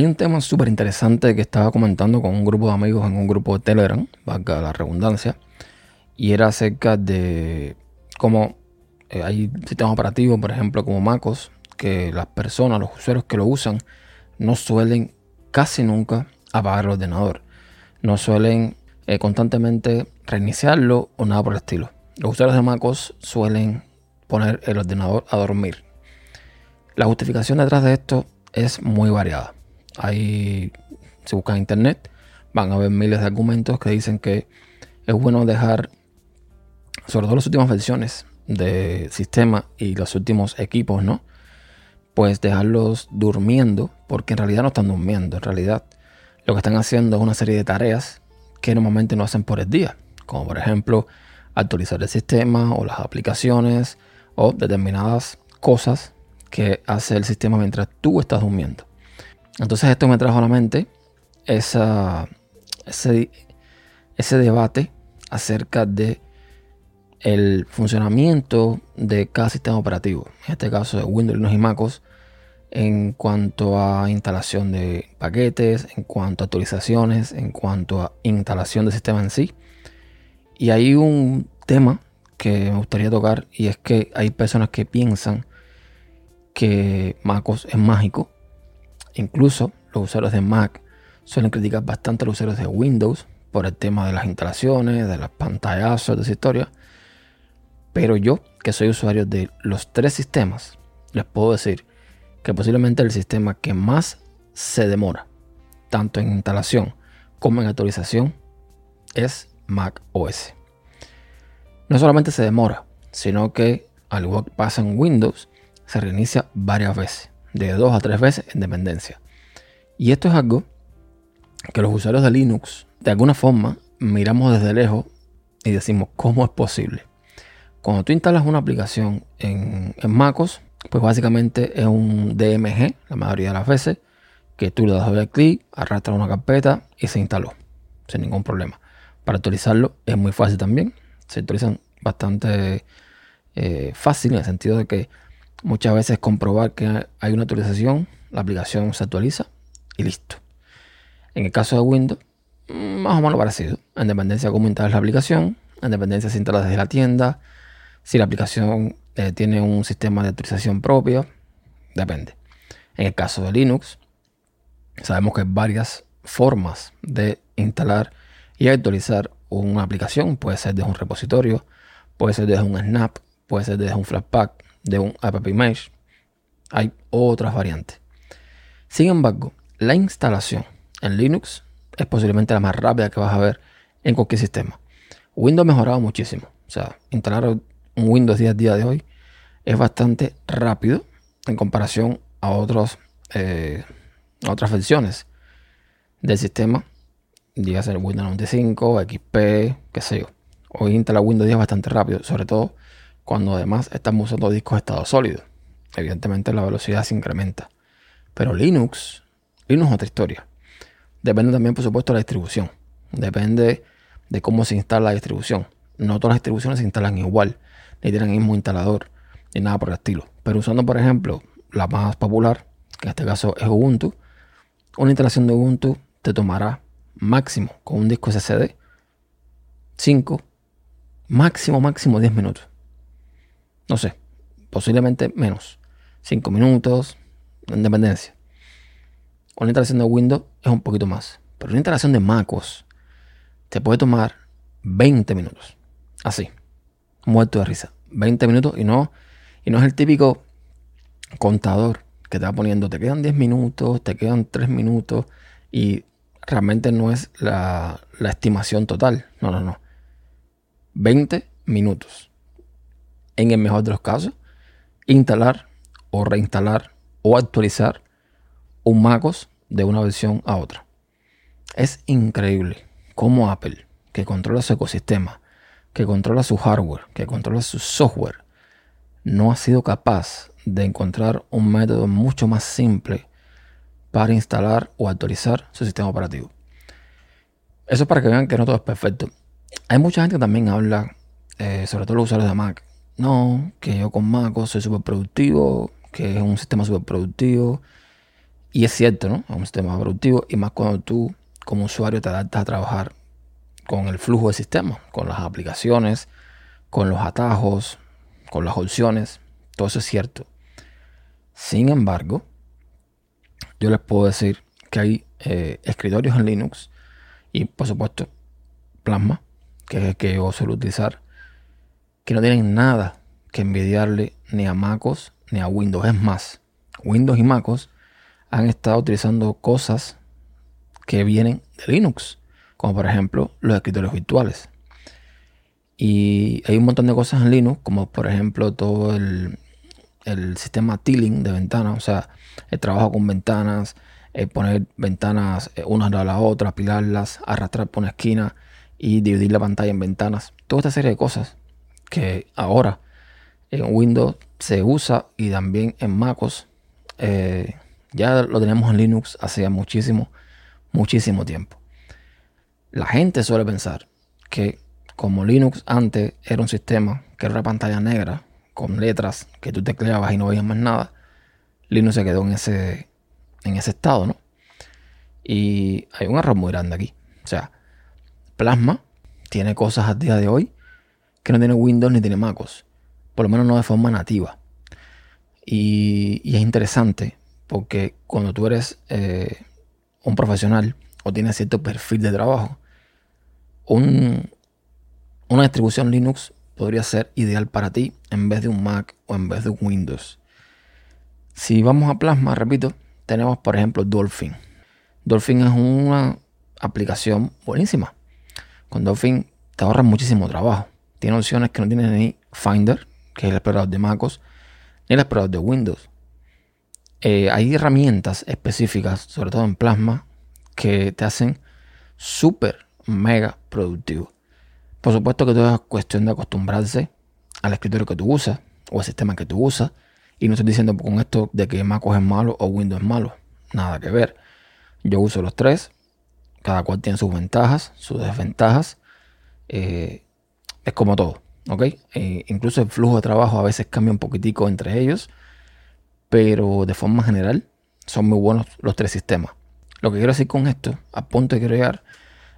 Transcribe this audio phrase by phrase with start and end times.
[0.00, 3.26] Hay un tema súper interesante que estaba comentando con un grupo de amigos en un
[3.26, 5.36] grupo de Telegram, valga la redundancia,
[6.16, 7.76] y era acerca de
[8.16, 8.56] cómo
[9.10, 13.44] eh, hay sistemas operativos, por ejemplo, como MacOS, que las personas, los usuarios que lo
[13.44, 13.76] usan,
[14.38, 15.12] no suelen
[15.50, 17.42] casi nunca apagar el ordenador.
[18.00, 21.90] No suelen eh, constantemente reiniciarlo o nada por el estilo.
[22.16, 23.82] Los usuarios de MacOS suelen
[24.28, 25.84] poner el ordenador a dormir.
[26.96, 29.59] La justificación detrás de esto es muy variada.
[30.02, 30.72] Hay,
[31.26, 32.10] si buscan en internet,
[32.54, 34.48] van a ver miles de argumentos que dicen que
[35.06, 35.90] es bueno dejar,
[37.06, 41.20] sobre todo las últimas versiones de sistema y los últimos equipos, ¿no?
[42.14, 45.36] Pues dejarlos durmiendo, porque en realidad no están durmiendo.
[45.36, 45.84] En realidad,
[46.46, 48.22] lo que están haciendo es una serie de tareas
[48.62, 51.06] que normalmente no hacen por el día, como por ejemplo
[51.54, 53.98] actualizar el sistema o las aplicaciones
[54.34, 56.14] o determinadas cosas
[56.48, 58.89] que hace el sistema mientras tú estás durmiendo.
[59.60, 60.86] Entonces esto me trajo a la mente
[61.44, 62.26] ese,
[64.16, 64.90] ese debate
[65.30, 66.20] acerca de
[67.20, 72.02] el funcionamiento de cada sistema operativo, en este caso de Windows, y MacOS,
[72.70, 78.92] en cuanto a instalación de paquetes, en cuanto a actualizaciones, en cuanto a instalación del
[78.92, 79.52] sistema en sí.
[80.56, 82.00] Y hay un tema
[82.38, 85.44] que me gustaría tocar y es que hay personas que piensan
[86.54, 88.30] que MacOS es mágico.
[89.14, 90.82] Incluso los usuarios de Mac
[91.24, 95.16] suelen criticar bastante a los usuarios de Windows por el tema de las instalaciones, de
[95.16, 96.68] las pantallazos, de esa historia.
[97.92, 100.78] Pero yo, que soy usuario de los tres sistemas,
[101.12, 101.84] les puedo decir
[102.42, 104.18] que posiblemente el sistema que más
[104.52, 105.26] se demora,
[105.88, 106.94] tanto en instalación
[107.38, 108.34] como en actualización,
[109.14, 110.54] es Mac OS.
[111.88, 115.48] No solamente se demora, sino que, al igual que pasa en Windows,
[115.86, 119.20] se reinicia varias veces, de dos a tres veces en dependencia.
[119.98, 120.64] Y esto es algo
[121.72, 125.06] que los usuarios de Linux, de alguna forma, miramos desde lejos
[125.64, 127.04] y decimos, ¿cómo es posible?
[127.82, 133.48] Cuando tú instalas una aplicación en, en MacOS, pues básicamente es un DMG, la mayoría
[133.48, 133.98] de las veces,
[134.56, 137.54] que tú le das doble clic, arrastras una carpeta y se instaló,
[138.08, 138.80] sin ningún problema.
[139.24, 140.94] Para actualizarlo es muy fácil también,
[141.26, 142.84] se actualizan bastante
[143.54, 145.08] eh, fácil en el sentido de que
[145.62, 149.46] muchas veces comprobar que hay una actualización, la aplicación se actualiza
[149.96, 150.36] y listo.
[151.34, 152.20] En el caso de Windows,
[152.68, 156.64] más o menos parecido, en dependencia de cómo instalas la aplicación, en dependencia si instalas
[156.64, 157.40] desde la tienda,
[158.02, 161.26] si la aplicación eh, tiene un sistema de actualización propio,
[161.94, 162.34] depende.
[162.96, 163.98] En el caso de Linux,
[165.02, 168.12] sabemos que hay varias formas de instalar
[168.58, 170.36] y actualizar una aplicación.
[170.36, 171.64] Puede ser desde un repositorio,
[172.16, 174.52] puede ser desde un Snap, puede ser desde un Flatpak,
[174.82, 175.90] de un app image.
[176.70, 178.00] Hay otras variantes.
[178.88, 180.64] Sin embargo, la instalación
[181.00, 181.64] en Linux
[181.96, 183.60] es posiblemente la más rápida que vas a ver
[184.04, 184.80] en cualquier sistema.
[185.34, 186.48] Windows ha mejorado muchísimo.
[186.66, 187.62] O sea, instalar un
[187.96, 189.02] Windows 10 a día de hoy
[189.64, 191.04] es bastante rápido
[191.46, 192.98] en comparación a, otros,
[193.34, 193.84] eh,
[194.48, 195.26] otras versiones
[196.20, 196.84] del sistema.
[197.54, 199.34] Diga ser Windows 95, XP,
[199.92, 200.30] qué sé yo.
[200.68, 202.74] Hoy instalar Windows 10 bastante rápido, sobre todo
[203.24, 205.42] cuando además estamos usando discos de estado sólido.
[205.96, 207.70] Evidentemente la velocidad se incrementa.
[208.34, 209.22] Pero Linux,
[209.68, 210.46] Linux es otra historia.
[211.22, 212.70] Depende también, por supuesto, de la distribución.
[213.12, 213.84] Depende
[214.28, 215.66] de cómo se instala la distribución.
[215.98, 217.58] No todas las distribuciones se instalan igual
[218.02, 219.10] ni tienen el mismo instalador,
[219.54, 220.26] ni nada por el estilo.
[220.42, 221.42] Pero usando, por ejemplo,
[221.72, 222.66] la más popular,
[222.98, 224.14] que en este caso es Ubuntu,
[224.96, 226.80] una instalación de Ubuntu te tomará
[227.14, 228.74] máximo con un disco SSD
[229.96, 230.40] 5,
[231.28, 232.69] máximo, máximo 10 minutos.
[233.90, 234.14] No sé,
[234.70, 235.78] posiblemente menos.
[236.22, 237.18] 5 minutos,
[237.66, 238.34] en dependencia.
[239.56, 241.40] Una instalación de Windows es un poquito más.
[241.58, 242.86] Pero una instalación de MacOS
[243.68, 244.36] te puede tomar
[244.82, 245.76] 20 minutos.
[246.24, 246.48] Así
[247.26, 247.92] muerto de risa.
[248.10, 249.12] 20 minutos y no,
[249.64, 250.42] y no es el típico
[251.38, 255.26] contador que te va poniendo, te quedan 10 minutos, te quedan 3 minutos
[255.70, 256.04] y
[256.46, 259.26] realmente no es la, la estimación total.
[259.40, 259.78] No, no, no.
[260.94, 262.29] 20 minutos.
[263.40, 264.34] En el mejor de los casos,
[265.06, 265.66] instalar
[266.10, 266.92] o reinstalar
[267.22, 268.02] o actualizar
[268.84, 270.84] un MacOS de una versión a otra.
[271.74, 272.84] Es increíble
[273.14, 275.40] cómo Apple, que controla su ecosistema,
[275.94, 278.44] que controla su hardware, que controla su software,
[279.24, 283.26] no ha sido capaz de encontrar un método mucho más simple
[284.10, 286.50] para instalar o actualizar su sistema operativo.
[287.86, 289.30] Eso es para que vean que no todo es perfecto.
[289.88, 291.16] Hay mucha gente que también habla,
[291.56, 292.84] eh, sobre todo los usuarios de Mac,
[293.20, 297.82] no, que yo con Mac soy súper productivo, que es un sistema súper productivo.
[298.72, 299.44] Y es cierto, ¿no?
[299.48, 301.34] Es un sistema productivo y más cuando tú
[301.64, 303.12] como usuario te adaptas a trabajar
[303.86, 306.28] con el flujo de sistema, con las aplicaciones,
[306.88, 307.98] con los atajos,
[308.50, 309.40] con las opciones.
[309.76, 310.46] Todo eso es cierto.
[311.52, 312.42] Sin embargo,
[313.80, 316.90] yo les puedo decir que hay eh, escritorios en Linux
[317.52, 318.28] y por supuesto
[319.02, 319.42] Plasma,
[319.86, 321.20] que es el que yo suelo utilizar,
[322.24, 323.20] que no tienen nada
[323.52, 326.06] que envidiarle ni a MacOS ni a Windows.
[326.06, 326.60] Es más,
[327.04, 327.90] Windows y MacOS
[328.50, 330.18] han estado utilizando cosas
[331.06, 332.38] que vienen de Linux,
[332.76, 334.68] como por ejemplo los escritorios virtuales.
[335.96, 339.58] Y hay un montón de cosas en Linux, como por ejemplo todo el,
[340.56, 342.28] sistema tiling de ventanas, o sea,
[342.70, 343.96] el trabajo con ventanas,
[344.32, 348.54] eh, poner ventanas eh, unas a la otra, apilarlas, arrastrar por una esquina
[348.96, 350.52] y dividir la pantalla en ventanas.
[350.68, 351.56] Toda esta serie de cosas
[352.10, 353.00] que ahora
[353.70, 356.66] en Windows se usa y también en MacOS.
[357.16, 357.76] Eh,
[358.12, 360.30] ya lo tenemos en Linux hace muchísimo,
[360.92, 361.78] muchísimo tiempo.
[362.90, 364.08] La gente suele pensar
[364.50, 364.78] que
[365.16, 368.42] como Linux antes era un sistema que era pantalla negra
[368.74, 371.12] con letras que tú tecleabas y no veías más nada,
[371.88, 373.08] Linux se quedó en ese,
[373.64, 374.36] en ese estado, ¿no?
[375.44, 377.14] Y hay un error muy grande aquí.
[377.44, 377.70] O sea,
[378.56, 379.00] Plasma
[379.48, 380.72] tiene cosas a día de hoy
[381.42, 382.84] que no tiene Windows ni tiene MacOS.
[383.34, 384.58] Por lo menos no de forma nativa.
[385.64, 389.62] Y, es interesante porque cuando tú eres eh,
[390.24, 392.78] un profesional o tienes cierto perfil de trabajo,
[393.86, 399.48] una distribución Linux podría ser ideal para ti en vez de un Mac o en
[399.48, 400.38] vez de un Windows.
[401.54, 402.92] Si vamos a Plasma, repito,
[403.26, 404.56] tenemos por ejemplo Dolphin.
[405.24, 406.38] Dolphin es una
[406.80, 408.14] aplicación buenísima.
[408.88, 409.46] Con Dolphin
[409.76, 410.89] te ahorras muchísimo trabajo.
[411.20, 414.40] Tiene opciones que no tiene ni Finder, que es el explorador de MacOS,
[415.08, 416.10] ni el explorador de Windows.
[417.20, 420.26] Eh, hay herramientas específicas, sobre todo en Plasma,
[420.74, 421.60] que te hacen
[422.16, 424.32] súper, mega productivo.
[425.02, 427.10] Por supuesto que todo es cuestión de acostumbrarse
[427.62, 429.92] al escritorio que tú usas o al sistema que tú usas.
[430.38, 433.36] Y no estoy diciendo con esto de que MacOS es malo o Windows es malo.
[433.74, 434.36] Nada que ver.
[435.02, 435.90] Yo uso los tres.
[436.62, 438.96] Cada cual tiene sus ventajas, sus desventajas.
[439.68, 440.24] Eh,
[440.84, 441.42] es como todo.
[441.68, 441.82] ¿ok?
[442.14, 445.30] Eh, incluso el flujo de trabajo a veces cambia un poquitico entre ellos,
[446.28, 447.68] pero de forma general
[448.06, 449.52] son muy buenos los tres sistemas.
[450.00, 452.02] Lo que quiero decir con esto, a punto de crear,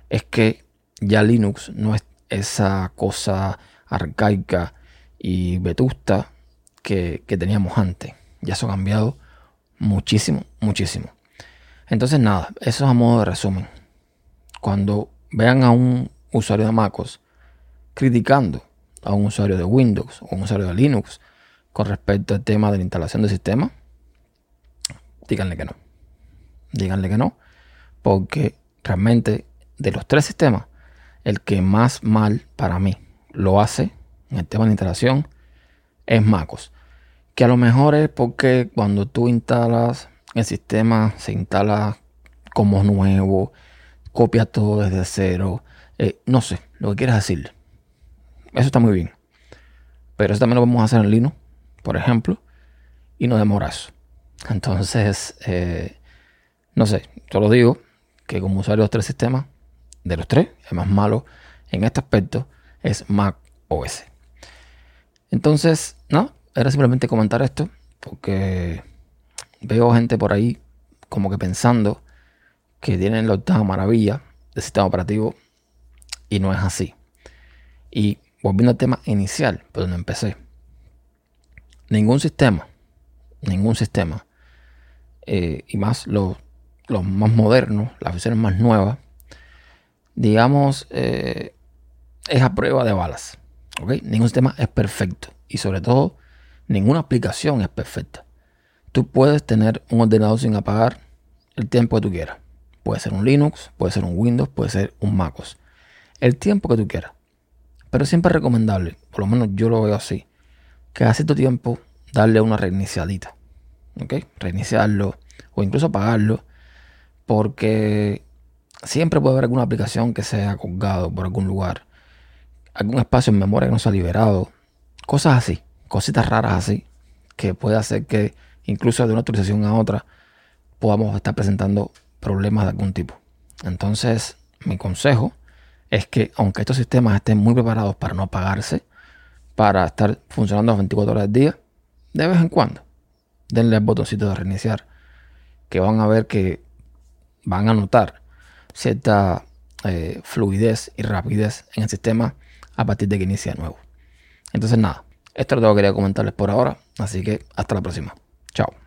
[0.08, 0.64] es que
[1.00, 4.74] ya Linux no es esa cosa arcaica
[5.18, 6.30] y vetusta
[6.82, 8.14] que, que teníamos antes.
[8.40, 9.18] Ya eso ha cambiado
[9.78, 11.10] muchísimo, muchísimo.
[11.88, 13.68] Entonces nada, eso es a modo de resumen.
[14.60, 17.20] Cuando vean a un usuario de MacOS
[17.94, 18.64] criticando
[19.02, 21.20] a un usuario de Windows o un usuario de Linux
[21.72, 23.72] con respecto al tema de la instalación del sistema,
[25.28, 25.72] díganle que no.
[26.72, 27.36] Díganle que no,
[28.02, 29.46] porque realmente
[29.78, 30.66] de los tres sistemas,
[31.24, 32.96] el que más mal para mí
[33.30, 33.92] lo hace
[34.30, 35.28] en el tema de instalación
[36.06, 36.72] es MacOS.
[37.34, 41.98] Que a lo mejor es porque cuando tú instalas el sistema, se instala
[42.54, 43.52] como nuevo,
[44.12, 45.64] copia todo desde cero.
[45.98, 47.52] Eh, no sé, lo que quieras decirle.
[48.52, 49.12] Eso está muy bien.
[50.16, 51.36] Pero eso también lo podemos hacer en Linux,
[51.82, 52.40] por ejemplo,
[53.18, 53.92] y no demoras.
[54.48, 55.98] Entonces, eh,
[56.74, 57.78] no sé, yo lo digo
[58.26, 59.46] que como usuario de los tres sistemas,
[60.04, 61.24] de los tres, el más malo
[61.70, 62.46] en este aspecto
[62.82, 63.36] es Mac
[63.68, 64.04] OS.
[65.30, 68.82] Entonces, no, era simplemente comentar esto, porque
[69.60, 70.58] veo gente por ahí
[71.08, 72.02] como que pensando
[72.80, 74.22] que tienen la octava maravilla
[74.54, 75.34] del sistema operativo
[76.28, 76.94] y no es así.
[77.90, 80.36] Y volviendo al tema inicial, por donde empecé.
[81.88, 82.66] Ningún sistema,
[83.40, 84.26] ningún sistema,
[85.26, 86.36] eh, y más los,
[86.88, 88.98] más modernos, las versiones más nuevas,
[90.14, 91.54] digamos, eh,
[92.28, 93.38] es a prueba de balas.
[94.02, 95.28] Ningún sistema es perfecto.
[95.48, 96.16] Y sobre todo,
[96.66, 98.24] ninguna aplicación es perfecta.
[98.92, 101.00] Tú puedes tener un ordenador sin apagar
[101.56, 102.38] el tiempo que tú quieras.
[102.82, 105.56] Puede ser un Linux, puede ser un Windows, puede ser un MacOS.
[106.20, 107.12] El tiempo que tú quieras.
[107.92, 110.24] Pero siempre es recomendable, por lo menos yo lo veo así,
[110.94, 111.78] que a cierto tiempo
[112.14, 113.34] darle una reiniciadita.
[114.00, 114.14] ¿Ok?
[114.38, 115.18] Reiniciarlo
[115.54, 116.42] o incluso apagarlo.
[117.26, 118.24] Porque
[118.82, 121.84] siempre puede haber alguna aplicación que se haya colgado por algún lugar.
[122.72, 124.50] Algún espacio en memoria que no se ha liberado.
[125.06, 125.62] Cosas así.
[125.88, 126.86] Cositas raras así.
[127.36, 128.34] Que puede hacer que
[128.64, 130.06] incluso de una actualización a otra
[130.78, 133.20] podamos estar presentando problemas de algún tipo.
[133.64, 135.34] Entonces, mi consejo
[135.92, 138.82] es que aunque estos sistemas estén muy preparados para no apagarse,
[139.54, 141.58] para estar funcionando las 24 horas del día,
[142.14, 142.82] de vez en cuando
[143.50, 144.86] denle el botoncito de reiniciar,
[145.68, 146.62] que van a ver que
[147.44, 148.22] van a notar
[148.72, 149.44] cierta
[149.84, 152.36] eh, fluidez y rapidez en el sistema
[152.74, 153.76] a partir de que inicia de nuevo.
[154.54, 158.14] Entonces nada, esto es lo que quería comentarles por ahora, así que hasta la próxima.
[158.54, 158.81] Chao.